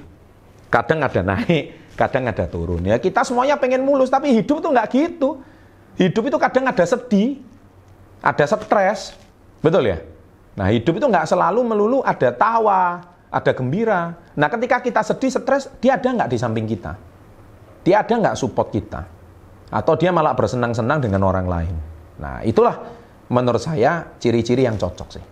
Kadang 0.72 1.04
ada 1.04 1.20
naik, 1.20 1.96
kadang 2.00 2.28
ada 2.28 2.48
turun. 2.48 2.88
Ya 2.88 2.96
kita 2.96 3.28
semuanya 3.28 3.60
pengen 3.60 3.84
mulus, 3.84 4.08
tapi 4.08 4.32
hidup 4.32 4.64
itu 4.64 4.68
nggak 4.72 4.88
gitu. 4.92 5.44
Hidup 6.00 6.24
itu 6.32 6.38
kadang 6.40 6.72
ada 6.72 6.86
sedih, 6.88 7.44
ada 8.24 8.46
stres. 8.48 9.16
Betul 9.60 9.92
ya? 9.92 10.00
Nah 10.56 10.72
hidup 10.72 11.00
itu 11.00 11.06
nggak 11.08 11.28
selalu 11.28 11.60
melulu 11.68 12.00
ada 12.04 12.32
tawa, 12.32 13.04
ada 13.28 13.52
gembira. 13.52 14.16
Nah 14.36 14.48
ketika 14.48 14.80
kita 14.80 15.02
sedih, 15.04 15.32
stres, 15.32 15.68
dia 15.84 16.00
ada 16.00 16.08
nggak 16.08 16.32
di 16.32 16.38
samping 16.40 16.64
kita? 16.64 16.96
Dia 17.84 18.04
ada 18.04 18.14
nggak 18.16 18.36
support 18.40 18.72
kita? 18.72 19.04
Atau 19.72 19.96
dia 19.96 20.12
malah 20.12 20.36
bersenang-senang 20.36 21.00
dengan 21.00 21.24
orang 21.24 21.48
lain? 21.48 21.76
Nah, 22.22 22.44
itulah 22.46 23.01
menurut 23.32 23.64
saya 23.64 24.12
ciri-ciri 24.20 24.68
yang 24.68 24.76
cocok 24.76 25.08
sih. 25.16 25.24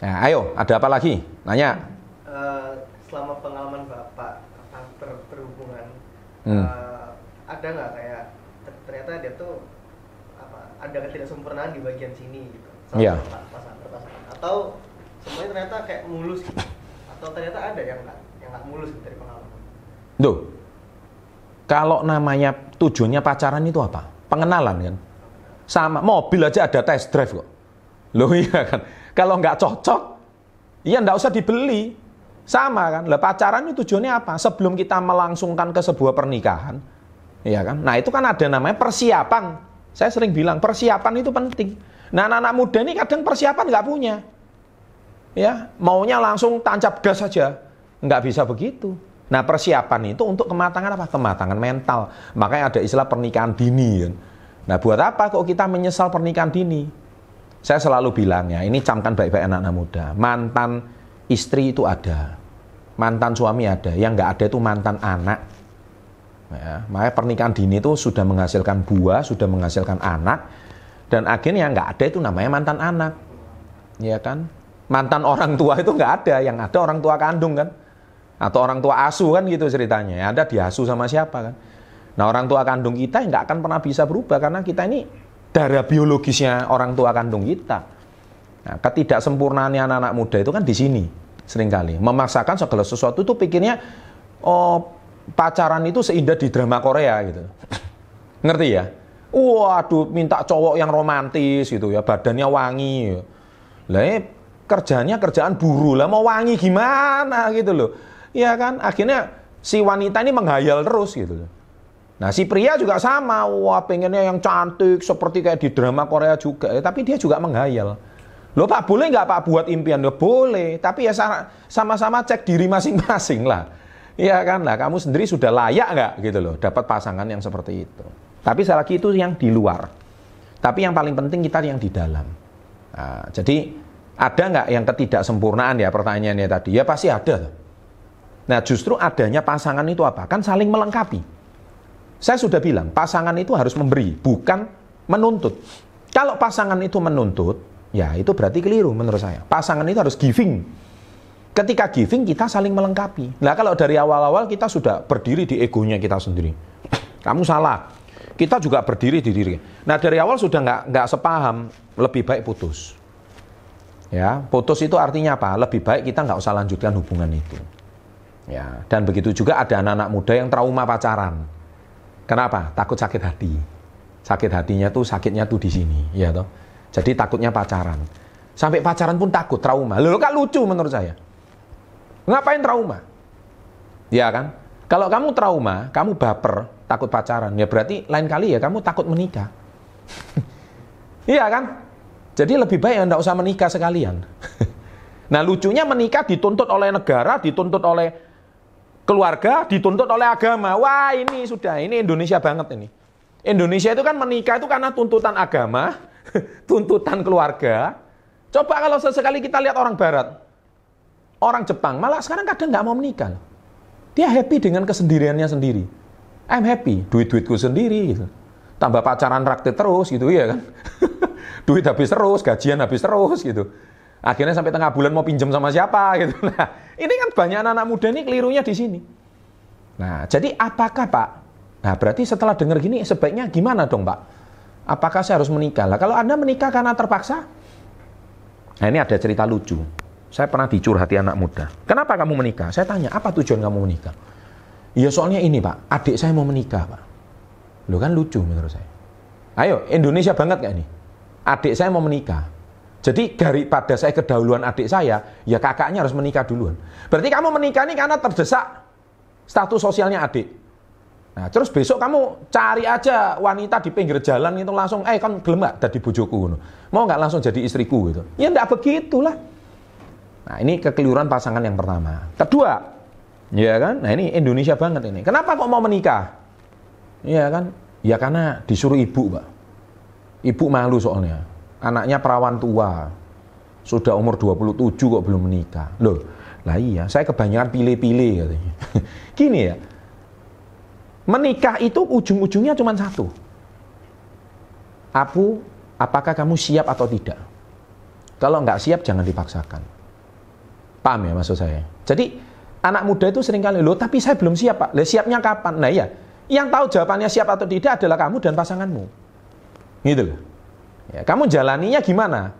Nah, 0.00 0.24
ayo, 0.24 0.56
ada 0.56 0.80
apa 0.80 0.88
lagi? 0.88 1.20
Nanya. 1.44 1.76
Eh, 2.24 2.72
selama 3.04 3.36
pengalaman 3.44 3.84
bapak 3.84 4.40
apa, 4.40 4.78
ber, 4.96 5.20
berhubungan, 5.28 5.86
Hmm. 6.48 6.64
eh, 6.64 7.08
ada 7.44 7.66
nggak 7.68 7.90
kayak 7.92 8.22
ter- 8.64 8.80
ternyata 8.88 9.10
dia 9.20 9.32
tuh 9.36 9.60
apa 10.40 10.72
ada 10.80 10.98
ketidaksempurnaan 11.04 11.76
di 11.76 11.84
bagian 11.84 12.16
sini 12.16 12.48
gitu? 12.48 12.70
Iya. 12.96 13.20
pasangan 13.52 13.76
berpasangan. 13.84 14.22
Atau 14.34 14.80
semuanya 15.20 15.48
ternyata 15.52 15.76
kayak 15.84 16.02
mulus 16.08 16.40
gitu? 16.40 16.56
Atau 17.12 17.28
ternyata 17.36 17.58
ada 17.60 17.82
yang 17.84 18.00
nggak 18.00 18.18
yang 18.40 18.50
nggak 18.50 18.64
mulus 18.64 18.88
gitu 18.88 19.02
dari 19.04 19.16
pengalaman? 19.20 19.58
Duh, 20.16 20.36
kalau 21.68 22.00
namanya 22.00 22.50
tujuannya 22.80 23.20
pacaran 23.20 23.62
itu 23.62 23.78
apa? 23.78 24.08
Pengenalan 24.32 24.76
kan? 24.80 24.96
Sama 25.70 26.02
mobil 26.02 26.42
aja 26.42 26.66
ada 26.66 26.82
test 26.82 27.14
drive 27.14 27.30
kok. 27.30 27.46
Loh 28.18 28.34
iya 28.34 28.66
kan? 28.66 28.82
Kalau 29.14 29.38
nggak 29.38 29.54
cocok, 29.54 30.00
ya 30.82 30.98
nggak 30.98 31.14
usah 31.14 31.30
dibeli. 31.30 31.94
Sama 32.42 32.90
kan? 32.90 33.02
Lah 33.06 33.22
pacaran 33.22 33.70
itu 33.70 33.86
tujuannya 33.86 34.10
apa? 34.10 34.34
Sebelum 34.34 34.74
kita 34.74 34.98
melangsungkan 34.98 35.70
ke 35.70 35.78
sebuah 35.78 36.10
pernikahan, 36.18 36.82
ya 37.46 37.62
kan? 37.62 37.78
Nah 37.86 37.94
itu 37.94 38.10
kan 38.10 38.26
ada 38.26 38.42
namanya 38.50 38.74
persiapan. 38.82 39.62
Saya 39.94 40.10
sering 40.10 40.34
bilang 40.34 40.58
persiapan 40.58 41.22
itu 41.22 41.30
penting. 41.30 41.78
Nah 42.10 42.26
anak-anak 42.26 42.52
muda 42.58 42.78
ini 42.82 42.98
kadang 42.98 43.22
persiapan 43.22 43.64
nggak 43.70 43.86
punya. 43.86 44.14
Ya, 45.38 45.70
maunya 45.78 46.18
langsung 46.18 46.58
tancap 46.58 46.98
gas 46.98 47.22
saja. 47.22 47.62
Nggak 48.02 48.26
bisa 48.26 48.42
begitu. 48.42 48.98
Nah, 49.30 49.46
persiapan 49.46 50.18
itu 50.18 50.26
untuk 50.26 50.50
kematangan 50.50 50.98
apa? 50.98 51.06
Kematangan 51.06 51.54
mental. 51.54 52.10
Makanya 52.34 52.74
ada 52.74 52.80
istilah 52.82 53.06
pernikahan 53.06 53.54
dini. 53.54 54.02
Kan? 54.02 54.14
Nah, 54.68 54.76
buat 54.76 55.00
apa 55.00 55.32
kok 55.32 55.44
kita 55.46 55.64
menyesal 55.70 56.12
pernikahan 56.12 56.52
dini? 56.52 56.88
Saya 57.60 57.80
selalu 57.80 58.12
bilang 58.12 58.48
ya, 58.48 58.64
ini 58.64 58.80
camkan 58.80 59.12
baik-baik 59.12 59.44
anak-anak 59.44 59.72
muda. 59.72 60.04
Mantan 60.16 60.80
istri 61.28 61.72
itu 61.72 61.84
ada. 61.84 62.36
Mantan 62.96 63.32
suami 63.36 63.68
ada. 63.68 63.92
Yang 63.92 64.12
nggak 64.20 64.30
ada 64.36 64.44
itu 64.48 64.58
mantan 64.60 64.96
anak. 65.00 65.38
Ya, 66.50 66.82
makanya 66.90 67.12
pernikahan 67.14 67.52
dini 67.54 67.78
itu 67.78 67.94
sudah 67.94 68.26
menghasilkan 68.26 68.82
buah, 68.82 69.22
sudah 69.22 69.46
menghasilkan 69.46 70.00
anak. 70.02 70.38
Dan 71.12 71.28
akhirnya 71.28 71.68
nggak 71.70 71.88
ada 71.96 72.04
itu 72.08 72.18
namanya 72.18 72.48
mantan 72.48 72.78
anak. 72.80 73.12
Ya 74.00 74.18
kan? 74.18 74.48
Mantan 74.90 75.22
orang 75.22 75.54
tua 75.60 75.78
itu 75.78 75.92
nggak 75.92 76.12
ada. 76.24 76.36
Yang 76.42 76.56
ada 76.70 76.78
orang 76.80 76.98
tua 76.98 77.14
kandung 77.20 77.54
kan 77.54 77.68
atau 78.40 78.64
orang 78.64 78.80
tua 78.80 79.04
asuh 79.04 79.36
kan 79.36 79.44
gitu 79.44 79.68
ceritanya 79.68 80.16
ya 80.16 80.26
ada 80.32 80.48
diasuh 80.48 80.88
sama 80.88 81.04
siapa 81.04 81.52
kan 81.52 81.54
nah 82.20 82.28
orang 82.28 82.44
tua 82.44 82.60
kandung 82.68 83.00
kita 83.00 83.24
nggak 83.24 83.48
akan 83.48 83.64
pernah 83.64 83.80
bisa 83.80 84.04
berubah 84.04 84.36
karena 84.36 84.60
kita 84.60 84.84
ini 84.84 85.08
darah 85.56 85.88
biologisnya 85.88 86.68
orang 86.68 86.92
tua 86.92 87.16
kandung 87.16 87.48
kita. 87.48 87.80
Nah, 88.60 88.76
ketidaksempurnaannya 88.76 89.80
anak-anak 89.88 90.12
muda 90.12 90.36
itu 90.36 90.52
kan 90.52 90.60
di 90.60 90.74
sini 90.76 91.04
sering 91.48 91.72
kali. 91.72 91.96
Memaksakan 91.96 92.60
segala 92.60 92.84
sesuatu 92.84 93.24
itu 93.24 93.32
pikirnya 93.32 93.80
oh 94.44 95.00
pacaran 95.32 95.80
itu 95.88 96.04
seindah 96.04 96.36
di 96.36 96.52
drama 96.52 96.76
Korea 96.84 97.24
gitu. 97.24 97.40
Ngerti 98.44 98.68
ya? 98.68 98.84
Waduh 99.32 100.12
minta 100.12 100.44
cowok 100.44 100.76
yang 100.76 100.92
romantis 100.92 101.72
gitu 101.72 101.88
ya 101.88 102.04
badannya 102.04 102.44
wangi. 102.44 103.16
Lah 103.88 104.02
eh, 104.04 104.20
kerjanya 104.68 105.16
kerjaan 105.16 105.56
buruh 105.56 105.96
lah 105.96 106.04
mau 106.04 106.28
wangi 106.28 106.60
gimana 106.60 107.48
gitu 107.56 107.72
loh? 107.72 107.90
Ya 108.36 108.60
kan? 108.60 108.76
Akhirnya 108.76 109.40
si 109.64 109.80
wanita 109.80 110.20
ini 110.20 110.36
menghayal 110.36 110.84
terus 110.84 111.16
gitu 111.16 111.32
loh 111.42 111.59
nah 112.20 112.28
si 112.30 112.44
pria 112.44 112.76
juga 112.76 113.00
sama. 113.00 113.48
Wah 113.48 113.80
pengennya 113.88 114.28
yang 114.28 114.38
cantik 114.38 115.00
seperti 115.00 115.40
kayak 115.40 115.58
di 115.58 115.72
drama 115.72 116.04
Korea 116.04 116.36
juga. 116.36 116.68
Ya, 116.68 116.84
tapi 116.84 117.00
dia 117.00 117.16
juga 117.16 117.40
menghayal. 117.40 117.96
Loh 118.52 118.66
pak 118.68 118.84
boleh 118.84 119.08
nggak 119.08 119.24
pak 119.24 119.40
buat 119.48 119.66
impian? 119.72 120.04
Ya 120.04 120.12
boleh. 120.12 120.76
Tapi 120.76 121.08
ya 121.08 121.16
sa- 121.16 121.48
sama-sama 121.64 122.20
cek 122.20 122.44
diri 122.44 122.68
masing-masing 122.68 123.48
lah. 123.48 123.72
Ya 124.20 124.36
kan? 124.44 124.60
Lah 124.60 124.76
kamu 124.76 125.00
sendiri 125.00 125.24
sudah 125.24 125.48
layak 125.48 125.88
nggak? 125.96 126.12
Gitu 126.20 126.38
loh 126.44 126.54
dapat 126.60 126.84
pasangan 126.84 127.24
yang 127.24 127.40
seperti 127.40 127.88
itu. 127.88 128.06
Tapi 128.44 128.60
sekali 128.68 128.78
lagi 128.84 128.94
itu 129.00 129.08
yang 129.16 129.32
di 129.40 129.48
luar. 129.48 129.88
Tapi 130.60 130.84
yang 130.84 130.92
paling 130.92 131.16
penting 131.16 131.40
kita 131.40 131.64
yang 131.64 131.80
di 131.80 131.88
dalam. 131.88 132.28
Nah, 132.90 133.24
jadi 133.32 133.72
ada 134.20 134.44
nggak 134.52 134.66
yang 134.68 134.84
ketidaksempurnaan 134.84 135.80
ya 135.80 135.88
pertanyaannya 135.88 136.48
tadi? 136.52 136.76
Ya 136.76 136.84
pasti 136.84 137.08
ada. 137.08 137.48
Nah 138.44 138.60
justru 138.60 138.98
adanya 139.00 139.40
pasangan 139.40 139.86
itu 139.88 140.04
apa? 140.04 140.28
Kan 140.28 140.44
saling 140.44 140.68
melengkapi. 140.68 141.39
Saya 142.20 142.36
sudah 142.36 142.60
bilang 142.60 142.92
pasangan 142.92 143.32
itu 143.40 143.56
harus 143.56 143.72
memberi, 143.72 144.12
bukan 144.12 144.68
menuntut. 145.08 145.56
Kalau 146.12 146.36
pasangan 146.36 146.76
itu 146.84 147.00
menuntut, 147.00 147.56
ya 147.96 148.12
itu 148.12 148.36
berarti 148.36 148.60
keliru 148.60 148.92
menurut 148.92 149.18
saya. 149.18 149.40
Pasangan 149.40 149.88
itu 149.88 149.98
harus 149.98 150.20
giving. 150.20 150.60
Ketika 151.56 151.88
giving 151.88 152.28
kita 152.28 152.46
saling 152.46 152.76
melengkapi. 152.76 153.40
Nah 153.40 153.56
kalau 153.56 153.72
dari 153.72 153.96
awal-awal 153.96 154.46
kita 154.46 154.68
sudah 154.68 155.02
berdiri 155.02 155.48
di 155.48 155.64
egonya 155.64 155.96
kita 155.96 156.20
sendiri. 156.20 156.52
Kamu 157.26 157.42
salah. 157.42 157.88
Kita 158.36 158.60
juga 158.60 158.84
berdiri 158.84 159.24
di 159.24 159.32
diri. 159.32 159.56
Nah 159.88 159.96
dari 159.96 160.20
awal 160.20 160.36
sudah 160.36 160.60
nggak 160.60 160.80
nggak 160.92 161.06
sepaham, 161.08 161.72
lebih 161.96 162.22
baik 162.22 162.44
putus. 162.44 163.00
Ya, 164.10 164.42
putus 164.50 164.82
itu 164.82 164.98
artinya 164.98 165.38
apa? 165.38 165.54
Lebih 165.54 165.86
baik 165.86 166.02
kita 166.10 166.26
nggak 166.26 166.38
usah 166.42 166.52
lanjutkan 166.52 166.90
hubungan 166.98 167.30
itu. 167.30 167.56
Ya, 168.50 168.82
dan 168.90 169.06
begitu 169.06 169.30
juga 169.30 169.62
ada 169.62 169.78
anak-anak 169.78 170.08
muda 170.10 170.32
yang 170.34 170.48
trauma 170.50 170.82
pacaran. 170.82 171.46
Kenapa? 172.30 172.70
Takut 172.78 172.94
sakit 172.94 173.18
hati. 173.18 173.50
Sakit 174.22 174.54
hatinya 174.54 174.86
tuh 174.94 175.02
sakitnya 175.02 175.50
tuh 175.50 175.58
di 175.58 175.66
sini, 175.66 176.14
ya 176.14 176.30
toh. 176.30 176.46
Jadi 176.94 177.18
takutnya 177.18 177.50
pacaran. 177.50 177.98
Sampai 178.54 178.78
pacaran 178.78 179.18
pun 179.18 179.34
takut 179.34 179.58
trauma. 179.58 179.98
Loh, 179.98 180.14
kan 180.14 180.30
lucu 180.30 180.62
menurut 180.62 180.94
saya. 180.94 181.18
Ngapain 182.30 182.62
trauma? 182.62 183.02
Ya 184.14 184.30
kan? 184.30 184.54
Kalau 184.86 185.10
kamu 185.10 185.34
trauma, 185.34 185.90
kamu 185.90 186.14
baper, 186.14 186.70
takut 186.86 187.10
pacaran, 187.10 187.50
ya 187.58 187.66
berarti 187.66 188.06
lain 188.06 188.26
kali 188.30 188.54
ya 188.54 188.62
kamu 188.62 188.78
takut 188.78 189.10
menikah. 189.10 189.50
Iya 191.30 191.46
kan? 191.46 191.84
Jadi 192.34 192.58
lebih 192.58 192.82
baik 192.82 193.06
Anda 193.06 193.14
usah 193.14 193.38
menikah 193.38 193.70
sekalian. 193.70 194.24
nah 195.32 195.46
lucunya 195.46 195.86
menikah 195.86 196.26
dituntut 196.26 196.66
oleh 196.66 196.90
negara, 196.90 197.38
dituntut 197.38 197.78
oleh 197.86 198.29
keluarga, 199.10 199.66
dituntut 199.66 200.06
oleh 200.06 200.30
agama. 200.30 200.78
Wah 200.78 201.10
ini 201.18 201.42
sudah, 201.42 201.82
ini 201.82 202.06
Indonesia 202.06 202.38
banget 202.38 202.70
ini. 202.78 202.86
Indonesia 203.42 203.90
itu 203.90 204.02
kan 204.06 204.14
menikah 204.14 204.62
itu 204.62 204.70
karena 204.70 204.94
tuntutan 204.94 205.34
agama, 205.34 205.98
tuntutan 206.70 207.26
keluarga. 207.26 207.98
Coba 208.54 208.78
kalau 208.78 209.02
sesekali 209.02 209.42
kita 209.42 209.58
lihat 209.58 209.74
orang 209.74 209.98
barat, 209.98 210.38
orang 211.42 211.66
Jepang, 211.66 211.98
malah 211.98 212.22
sekarang 212.22 212.46
kadang 212.46 212.70
nggak 212.70 212.84
mau 212.86 212.94
menikah. 212.94 213.34
Dia 214.14 214.30
happy 214.30 214.62
dengan 214.62 214.86
kesendiriannya 214.86 215.46
sendiri. 215.50 215.84
I'm 216.50 216.66
happy, 216.66 217.06
duit-duitku 217.06 217.54
sendiri. 217.54 218.14
Gitu. 218.14 218.26
Tambah 218.78 219.02
pacaran 219.06 219.46
raktir 219.46 219.74
terus 219.74 220.10
gitu 220.10 220.30
ya 220.30 220.54
kan. 220.54 220.60
Duit 221.66 221.86
habis 221.86 222.10
terus, 222.10 222.40
gajian 222.42 222.78
habis 222.82 223.00
terus 223.02 223.40
gitu. 223.46 223.70
Akhirnya 224.20 224.52
sampai 224.52 224.68
tengah 224.68 224.92
bulan 224.92 225.14
mau 225.14 225.24
pinjam 225.24 225.48
sama 225.48 225.72
siapa 225.72 226.18
gitu. 226.20 226.34
Nah, 226.50 226.66
ini 227.00 227.14
kan 227.16 227.30
banyak 227.32 227.58
anak-anak 227.64 227.86
muda 227.88 228.06
ini 228.12 228.20
kelirunya 228.28 228.60
di 228.60 228.74
sini. 228.76 229.00
Nah, 229.96 230.28
jadi 230.28 230.52
apakah 230.56 231.08
Pak? 231.08 231.28
Nah, 231.80 231.94
berarti 231.96 232.28
setelah 232.28 232.52
dengar 232.52 232.76
gini 232.76 233.00
sebaiknya 233.00 233.48
gimana 233.48 233.88
dong 233.88 234.04
Pak? 234.04 234.18
Apakah 234.84 235.24
saya 235.24 235.40
harus 235.40 235.48
menikah? 235.48 235.88
Lah 235.88 235.96
kalau 235.96 236.12
Anda 236.12 236.36
menikah 236.36 236.68
karena 236.68 236.92
terpaksa? 236.92 237.48
Nah, 238.80 238.86
ini 238.88 239.00
ada 239.00 239.16
cerita 239.16 239.48
lucu. 239.48 239.80
Saya 240.30 240.46
pernah 240.46 240.68
dicurhati 240.68 241.18
anak 241.18 241.36
muda. 241.36 241.66
Kenapa 241.88 242.14
kamu 242.14 242.38
menikah? 242.38 242.70
Saya 242.70 242.86
tanya, 242.86 243.10
apa 243.10 243.34
tujuan 243.34 243.58
kamu 243.58 243.78
menikah? 243.82 244.14
Ya 244.94 245.10
soalnya 245.10 245.38
ini 245.42 245.58
Pak, 245.58 245.90
adik 245.90 246.16
saya 246.18 246.34
mau 246.34 246.46
menikah 246.46 246.86
Pak. 246.86 247.02
Lo 247.90 247.98
kan 247.98 248.14
lucu 248.14 248.38
menurut 248.42 248.70
saya. 248.70 248.86
Ayo, 249.58 249.86
Indonesia 249.90 250.30
banget 250.34 250.62
gak 250.62 250.72
ini? 250.78 250.84
Adik 251.46 251.74
saya 251.74 251.90
mau 251.90 252.02
menikah. 252.02 252.46
Jadi 253.00 253.32
daripada 253.32 253.96
saya 253.96 254.12
kedahuluan 254.12 254.60
adik 254.60 254.84
saya, 254.84 255.40
ya 255.48 255.56
kakaknya 255.56 256.04
harus 256.04 256.12
menikah 256.12 256.44
duluan. 256.44 256.76
Berarti 257.08 257.32
kamu 257.32 257.48
menikah 257.48 257.88
ini 257.88 257.96
karena 257.96 258.20
terdesak 258.20 258.84
status 259.48 259.80
sosialnya 259.80 260.20
adik. 260.20 260.46
Nah, 261.30 261.48
terus 261.48 261.72
besok 261.72 261.96
kamu 261.96 262.50
cari 262.52 262.84
aja 262.84 263.40
wanita 263.40 263.80
di 263.80 263.88
pinggir 263.88 264.20
jalan 264.20 264.60
itu 264.60 264.68
langsung, 264.68 265.00
eh 265.08 265.16
kan 265.16 265.40
gelem 265.40 265.64
gak 265.64 265.80
jadi 265.88 265.98
bojoku. 266.02 266.38
Mau 266.92 267.02
nggak 267.08 267.20
langsung 267.22 267.40
jadi 267.40 267.64
istriku 267.64 268.12
gitu. 268.12 268.20
Ya 268.36 268.52
enggak 268.52 268.68
begitulah. 268.68 269.32
Nah, 270.44 270.56
ini 270.60 270.76
kekeliruan 270.76 271.30
pasangan 271.30 271.64
yang 271.64 271.80
pertama. 271.80 272.28
Kedua, 272.36 272.84
ya 273.54 273.74
kan? 273.80 274.04
Nah, 274.04 274.10
ini 274.12 274.34
Indonesia 274.36 274.76
banget 274.76 275.08
ini. 275.08 275.24
Kenapa 275.24 275.56
kok 275.56 275.70
mau 275.70 275.80
menikah? 275.80 276.36
Iya 277.24 277.48
kan? 277.48 277.64
Ya 278.04 278.20
karena 278.20 278.60
disuruh 278.68 279.00
ibu, 279.00 279.40
Pak. 279.40 279.46
Ibu 280.44 280.64
malu 280.68 281.00
soalnya. 281.00 281.49
Anaknya 281.80 282.20
perawan 282.20 282.60
tua. 282.60 283.08
Sudah 283.80 284.12
umur 284.12 284.36
27 284.36 284.94
kok 284.94 285.24
belum 285.24 285.48
menikah. 285.48 285.96
Loh, 286.04 286.20
lah 286.68 286.76
iya, 286.76 287.08
saya 287.08 287.24
kebanyakan 287.24 287.72
pilih-pilih 287.72 288.32
katanya. 288.44 288.72
Gini 289.38 289.60
ya. 289.64 289.74
Menikah 291.24 291.80
itu 291.80 292.04
ujung-ujungnya 292.04 292.76
cuma 292.76 292.92
satu. 292.92 293.32
Apu, 295.10 295.64
apakah 295.96 296.36
kamu 296.36 296.54
siap 296.60 296.86
atau 296.86 297.08
tidak? 297.08 297.40
Kalau 298.36 298.60
nggak 298.60 298.78
siap, 298.78 299.00
jangan 299.00 299.24
dipaksakan. 299.24 299.82
Paham 301.00 301.20
ya 301.24 301.32
maksud 301.32 301.56
saya? 301.56 301.80
Jadi, 302.04 302.36
anak 302.84 303.02
muda 303.08 303.32
itu 303.32 303.40
sering 303.40 303.64
kali, 303.64 303.80
loh 303.80 303.96
tapi 303.96 304.20
saya 304.20 304.36
belum 304.36 304.52
siap 304.52 304.76
pak. 304.76 304.90
Lah 304.92 305.06
siapnya 305.06 305.40
kapan? 305.40 305.74
Nah 305.80 305.88
iya, 305.88 306.12
yang 306.48 306.68
tahu 306.68 306.92
jawabannya 306.92 307.28
siap 307.28 307.48
atau 307.48 307.64
tidak 307.64 308.00
adalah 308.00 308.20
kamu 308.20 308.36
dan 308.42 308.52
pasanganmu. 308.52 309.04
Gitu 310.04 310.22
loh. 310.28 310.49
Ya, 311.10 311.22
kamu 311.26 311.50
jalaninya 311.50 312.00
gimana? 312.02 312.54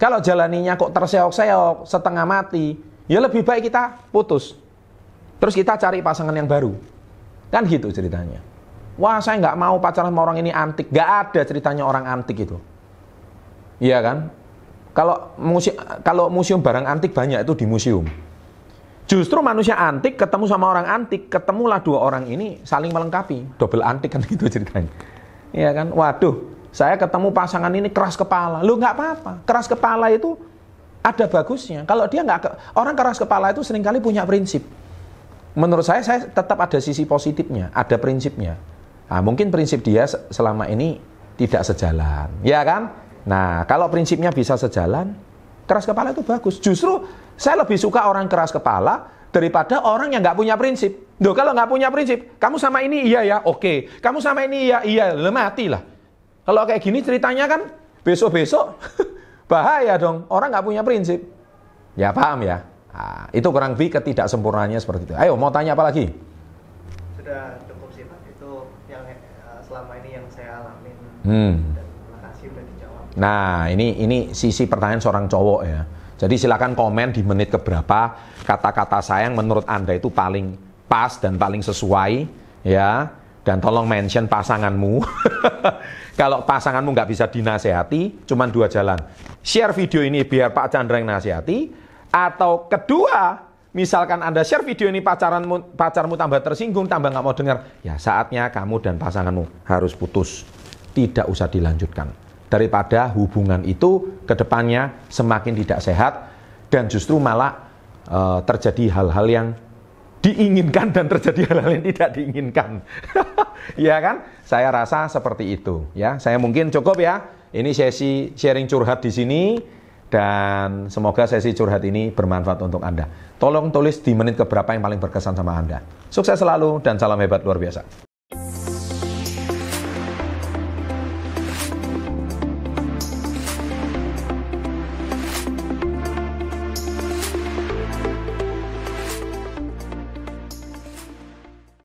Kalau 0.00 0.16
jalaninya 0.24 0.80
kok 0.80 0.96
terseok-seok, 0.96 1.84
setengah 1.84 2.24
mati, 2.24 2.72
ya 3.04 3.20
lebih 3.20 3.44
baik 3.44 3.68
kita 3.68 4.08
putus. 4.08 4.56
Terus 5.36 5.52
kita 5.52 5.76
cari 5.76 6.00
pasangan 6.00 6.32
yang 6.32 6.48
baru. 6.48 6.72
Kan 7.52 7.68
gitu 7.68 7.92
ceritanya. 7.92 8.40
Wah 8.96 9.20
saya 9.20 9.40
nggak 9.40 9.56
mau 9.56 9.76
pacaran 9.80 10.12
sama 10.12 10.20
orang 10.24 10.40
ini 10.40 10.52
antik. 10.52 10.88
Gak 10.92 11.08
ada 11.08 11.40
ceritanya 11.44 11.84
orang 11.84 12.04
antik 12.08 12.36
itu. 12.36 12.56
Iya 13.80 14.00
kan? 14.04 14.28
Kalau 14.92 15.32
museum, 15.40 15.76
kalau 16.04 16.28
museum 16.28 16.60
barang 16.60 16.84
antik 16.84 17.16
banyak 17.16 17.40
itu 17.44 17.52
di 17.56 17.64
museum. 17.64 18.04
Justru 19.08 19.40
manusia 19.42 19.74
antik 19.74 20.20
ketemu 20.20 20.44
sama 20.46 20.70
orang 20.70 20.86
antik, 20.86 21.32
ketemulah 21.32 21.82
dua 21.82 21.98
orang 21.98 22.28
ini 22.28 22.60
saling 22.62 22.92
melengkapi. 22.92 23.56
Double 23.56 23.82
antik 23.82 24.12
kan 24.12 24.22
gitu 24.30 24.46
ceritanya. 24.46 24.92
Iya 25.50 25.72
kan? 25.72 25.90
Waduh, 25.90 26.36
saya 26.70 26.94
ketemu 26.94 27.34
pasangan 27.34 27.72
ini 27.74 27.90
keras 27.90 28.14
kepala. 28.14 28.62
Lu 28.62 28.78
nggak 28.78 28.94
apa-apa. 28.94 29.32
Keras 29.42 29.66
kepala 29.66 30.10
itu 30.14 30.38
ada 31.02 31.26
bagusnya. 31.26 31.82
Kalau 31.82 32.06
dia 32.06 32.22
nggak 32.22 32.74
orang 32.78 32.94
keras 32.94 33.18
kepala 33.18 33.50
itu 33.50 33.66
sering 33.66 33.82
kali 33.82 33.98
punya 33.98 34.22
prinsip. 34.22 34.62
Menurut 35.58 35.82
saya, 35.82 35.98
saya 36.06 36.30
tetap 36.30 36.54
ada 36.62 36.78
sisi 36.78 37.02
positifnya, 37.02 37.74
ada 37.74 37.98
prinsipnya. 37.98 38.54
Nah, 39.10 39.18
mungkin 39.18 39.50
prinsip 39.50 39.82
dia 39.82 40.06
selama 40.06 40.70
ini 40.70 41.02
tidak 41.34 41.66
sejalan, 41.66 42.30
ya 42.46 42.62
kan? 42.62 42.94
Nah, 43.26 43.66
kalau 43.66 43.90
prinsipnya 43.90 44.30
bisa 44.30 44.54
sejalan, 44.54 45.10
keras 45.66 45.90
kepala 45.90 46.14
itu 46.14 46.22
bagus. 46.22 46.62
Justru 46.62 47.02
saya 47.34 47.66
lebih 47.66 47.74
suka 47.74 48.06
orang 48.06 48.30
keras 48.30 48.54
kepala 48.54 49.10
daripada 49.34 49.82
orang 49.82 50.14
yang 50.14 50.22
nggak 50.22 50.38
punya 50.38 50.54
prinsip. 50.54 51.18
Duh, 51.18 51.34
kalau 51.34 51.50
nggak 51.50 51.66
punya 51.66 51.90
prinsip, 51.90 52.38
kamu 52.38 52.56
sama 52.62 52.86
ini 52.86 53.10
iya 53.10 53.26
ya, 53.26 53.36
oke. 53.42 53.98
Kamu 53.98 54.22
sama 54.22 54.46
ini 54.46 54.70
iya, 54.70 54.86
iya, 54.86 55.06
le 55.18 55.34
mati 55.34 55.66
lah. 55.66 55.82
Kalau 56.50 56.66
kayak 56.66 56.82
gini 56.82 56.98
ceritanya 56.98 57.46
kan 57.46 57.70
besok-besok 58.02 58.74
bahaya 59.54 59.94
dong. 59.94 60.26
Orang 60.26 60.50
nggak 60.50 60.66
punya 60.66 60.82
prinsip. 60.82 61.22
Ya 61.94 62.10
paham 62.10 62.42
ya? 62.42 62.66
Nah, 62.90 63.30
itu 63.30 63.46
kurang 63.54 63.78
lebih 63.78 63.94
ketidaksempurnaannya 63.94 64.82
seperti 64.82 65.06
itu. 65.06 65.14
Ayo 65.14 65.38
mau 65.38 65.54
tanya 65.54 65.78
apa 65.78 65.86
lagi? 65.86 66.10
Sudah 67.14 67.54
cukup 67.70 67.94
sih 67.94 68.02
Pak. 68.02 68.18
Itu 68.34 68.66
yang 68.90 69.06
uh, 69.06 69.62
selama 69.62 69.94
ini 70.02 70.10
yang 70.10 70.26
saya 70.26 70.58
alamin. 70.58 70.94
Hmm. 71.22 71.54
Dan 71.70 71.86
terima 71.86 72.18
kasih 72.26 72.46
udah 72.50 72.64
dijawab. 72.66 73.04
Nah 73.14 73.70
ini 73.70 73.86
ini 74.02 74.18
sisi 74.34 74.66
pertanyaan 74.66 74.98
seorang 75.06 75.30
cowok 75.30 75.60
ya. 75.62 75.86
Jadi 76.18 76.34
silakan 76.34 76.74
komen 76.74 77.14
di 77.14 77.22
menit 77.22 77.54
keberapa 77.54 78.18
kata-kata 78.42 78.98
saya 79.06 79.30
yang 79.30 79.38
menurut 79.38 79.70
anda 79.70 79.94
itu 79.94 80.10
paling 80.10 80.58
pas 80.90 81.14
dan 81.14 81.38
paling 81.38 81.62
sesuai 81.62 82.26
ya. 82.66 83.19
Dan 83.40 83.58
tolong 83.58 83.88
mention 83.88 84.28
pasanganmu. 84.28 85.00
Kalau 86.20 86.44
pasanganmu 86.44 86.92
nggak 86.92 87.08
bisa 87.08 87.24
dinasehati, 87.32 88.28
cuma 88.28 88.44
dua 88.44 88.68
jalan. 88.68 89.00
Share 89.40 89.72
video 89.72 90.04
ini 90.04 90.20
biar 90.28 90.52
Pak 90.52 90.76
Chandra 90.76 91.00
yang 91.00 91.08
nasihati, 91.08 91.72
atau 92.10 92.66
kedua, 92.66 93.38
misalkan 93.72 94.20
Anda 94.20 94.42
share 94.42 94.66
video 94.66 94.90
ini 94.90 95.00
pacaranmu, 95.00 95.78
pacarmu 95.78 96.18
tambah 96.18 96.42
tersinggung, 96.42 96.90
tambah 96.90 97.08
nggak 97.08 97.24
mau 97.24 97.32
dengar, 97.32 97.56
ya 97.86 97.96
saatnya 97.96 98.50
kamu 98.50 98.82
dan 98.82 98.94
pasanganmu 98.98 99.64
harus 99.64 99.94
putus. 99.94 100.44
Tidak 100.90 101.30
usah 101.30 101.46
dilanjutkan. 101.46 102.10
Daripada 102.50 103.06
hubungan 103.14 103.62
itu 103.62 104.20
ke 104.26 104.34
depannya 104.34 105.06
semakin 105.06 105.54
tidak 105.54 105.78
sehat 105.86 106.12
dan 106.66 106.90
justru 106.90 107.22
malah 107.22 107.70
uh, 108.10 108.42
terjadi 108.42 108.90
hal-hal 108.90 109.26
yang 109.30 109.46
diinginkan 110.20 110.92
dan 110.92 111.08
terjadi 111.08 111.48
hal-hal 111.48 111.70
yang 111.80 111.84
tidak 111.92 112.08
diinginkan. 112.16 112.70
ya 113.88 113.96
kan? 114.00 114.24
Saya 114.44 114.68
rasa 114.68 115.08
seperti 115.08 115.56
itu 115.56 115.88
ya. 115.96 116.20
Saya 116.20 116.36
mungkin 116.36 116.68
cukup 116.68 117.00
ya. 117.00 117.40
Ini 117.50 117.74
sesi 117.74 118.30
sharing 118.38 118.70
curhat 118.70 119.02
di 119.02 119.10
sini 119.10 119.58
dan 120.06 120.86
semoga 120.86 121.26
sesi 121.26 121.50
curhat 121.50 121.82
ini 121.82 122.14
bermanfaat 122.14 122.60
untuk 122.62 122.84
Anda. 122.84 123.08
Tolong 123.40 123.74
tulis 123.74 123.98
di 124.04 124.14
menit 124.14 124.38
keberapa 124.38 124.70
yang 124.76 124.84
paling 124.84 125.00
berkesan 125.02 125.34
sama 125.34 125.58
Anda. 125.58 125.82
Sukses 126.12 126.38
selalu 126.38 126.78
dan 126.84 127.00
salam 127.00 127.18
hebat 127.18 127.42
luar 127.42 127.58
biasa. 127.58 128.09